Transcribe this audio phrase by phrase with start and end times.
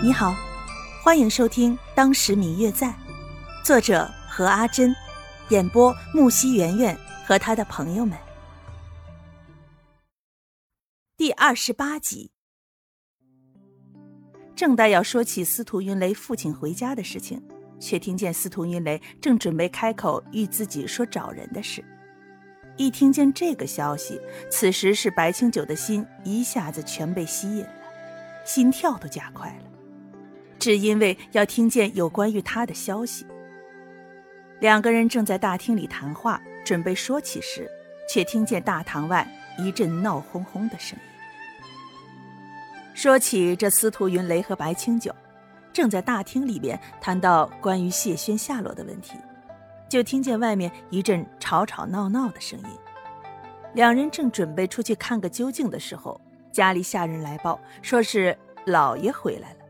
[0.00, 0.32] 你好，
[1.02, 2.86] 欢迎收听《当时明月在》，
[3.64, 4.94] 作者何阿珍，
[5.48, 8.16] 演播木西圆圆和他的朋友们。
[11.16, 12.30] 第二十八集，
[14.54, 17.42] 正待要说起司徒云雷父亲回家的事情，
[17.80, 21.84] 却听见司徒云雷正准备开口与自己说找人的事。
[22.76, 27.72] 一听见这个消息，此时是白清九的心一下子全被吸引了，
[28.44, 29.77] 心跳都加快了，
[30.68, 33.26] 是因为要听见有关于他的消息。
[34.60, 37.66] 两个人正在大厅里谈话，准备说起时，
[38.06, 41.04] 却听见大堂外一阵闹哄哄的声音。
[42.92, 45.10] 说起这司徒云雷和白清九，
[45.72, 49.14] 正在大厅里边谈到关于谢轩下落的问题。
[49.88, 52.68] 就听见外面一阵吵吵闹闹的声音，
[53.72, 56.20] 两人正准备出去看个究竟的时候，
[56.52, 59.67] 家里下人来报，说是老爷回来了。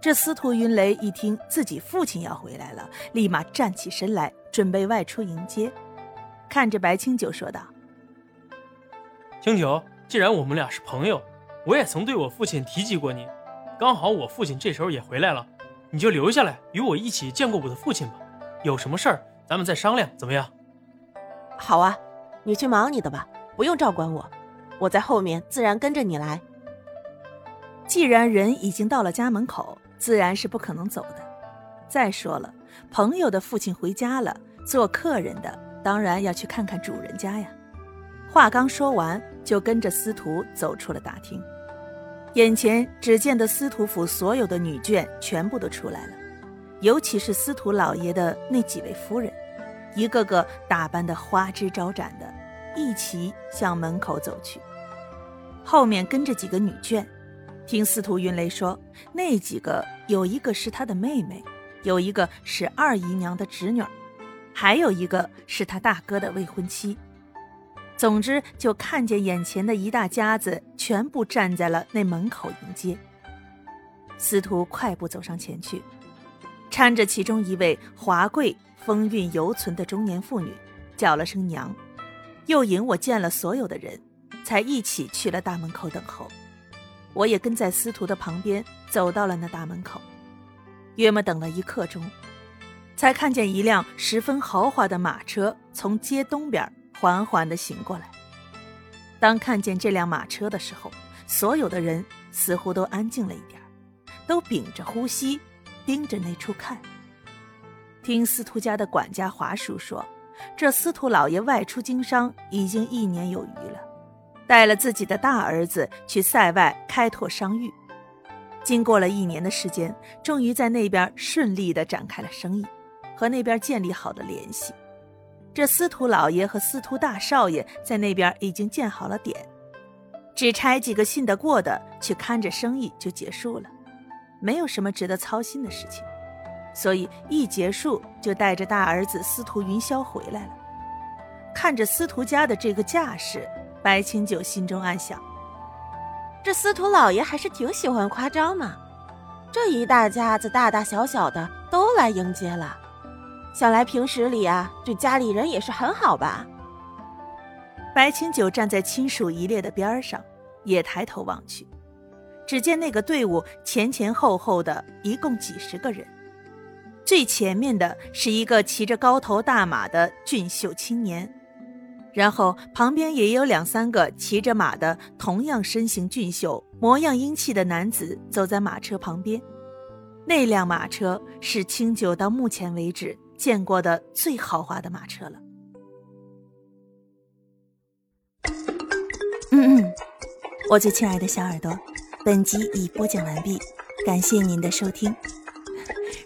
[0.00, 5.72] 这司徒云雷一听自己父亲要回来了，立马站起身来，准备外出迎接。
[6.48, 7.60] 看着白清九说道
[9.42, 11.20] ：“清九，既然我们俩是朋友，
[11.66, 13.26] 我也曾对我父亲提及过你，
[13.78, 15.44] 刚好我父亲这时候也回来了，
[15.90, 18.14] 你就留下来与我一起见过我的父亲吧。”
[18.62, 20.48] 有什么事儿，咱们再商量，怎么样？
[21.58, 21.96] 好啊，
[22.44, 23.26] 你去忙你的吧，
[23.56, 24.30] 不用照管我，
[24.78, 26.40] 我在后面自然跟着你来。
[27.86, 31.16] 既然人已经到了家门口，自然是不可能走的。
[31.88, 32.52] 再说了，
[32.90, 37.48] 朋友的父亲回家了，做客人的当然要去看看主人家呀。
[38.30, 41.42] 话刚说完，就跟着司徒走出了大厅，
[42.34, 46.12] 眼前只见得司徒府所有的女眷全部都出来了。
[46.80, 49.32] 尤其是司徒老爷的那几位夫人，
[49.96, 52.32] 一个个打扮的花枝招展的，
[52.76, 54.60] 一齐向门口走去。
[55.64, 57.04] 后面跟着几个女眷，
[57.68, 58.80] 听司徒云雷说，
[59.12, 61.44] 那几个有一个是他的妹妹，
[61.82, 63.84] 有一个是二姨娘的侄女，
[64.54, 66.96] 还有一个是他大哥的未婚妻。
[67.94, 72.96] 总之，就看见眼前的一大家子全部站在了那门口迎接。
[74.16, 75.82] 司徒快步走上前去。
[76.70, 80.54] 搀着其中一位华贵风韵犹存的中年妇女，
[80.96, 81.74] 叫了声娘，
[82.46, 84.00] 又引我见了所有的人，
[84.42, 86.26] 才一起去了大门口等候。
[87.14, 90.00] 我也跟在司徒的旁边走到了那大门口，
[90.96, 92.02] 约莫等了一刻钟，
[92.96, 98.10] 才看见一辆十分豪华的马车从街东边缓缓地行过来。
[99.18, 100.90] 当看见这辆马车的时候，
[101.26, 103.60] 所有的人似乎都安静了一点，
[104.26, 105.40] 都屏着呼吸。
[105.86, 106.76] 盯着那处看。
[108.02, 110.04] 听司徒家的管家华叔说，
[110.54, 113.80] 这司徒老爷外出经商已经一年有余了，
[114.48, 117.72] 带了自己的大儿子去塞外开拓商誉。
[118.64, 122.66] 经过了一年的时间，终于在那边顺利的展开了生意，
[123.16, 124.74] 和那边建立好了联系。
[125.54, 129.36] 这司徒老爷和司徒大少爷在那边已经建好了点，
[130.34, 133.68] 只差几个信得过的去看着生意就结束了。
[134.40, 136.04] 没有什么值得操心的事情，
[136.72, 140.56] 所以一结束就带着大儿子司徒云霄回来了。
[141.54, 143.48] 看着司徒家的这个架势，
[143.82, 145.20] 白清九心中暗想：
[146.44, 148.76] 这司徒老爷还是挺喜欢夸张嘛。
[149.50, 152.76] 这一大家子大大小小的都来迎接了，
[153.54, 156.46] 想来平时里啊对家里人也是很好吧。
[157.94, 160.22] 白清九站在亲属一列的边上，
[160.64, 161.66] 也抬头望去。
[162.46, 166.06] 只见那个队伍前前后后的一共几十个人，
[167.04, 171.30] 最前面的是一个骑着高头大马的俊秀青年，
[172.18, 179.40] 然后旁边也有两三个骑着马的同样身形俊秀、模样英气的男子走在马车旁边。
[180.26, 185.38] 那辆马车是清酒到目前为止见过的最豪华的马车了。
[189.52, 189.92] 嗯嗯，
[190.70, 191.78] 我最亲爱的小耳朵。
[192.24, 193.56] 本集已播讲完毕，
[194.04, 195.14] 感谢您的收听。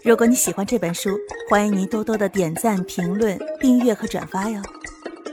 [0.03, 1.11] 如果你喜欢这本书，
[1.51, 4.59] 欢迎您多多的点赞、评论、订阅和转发哟。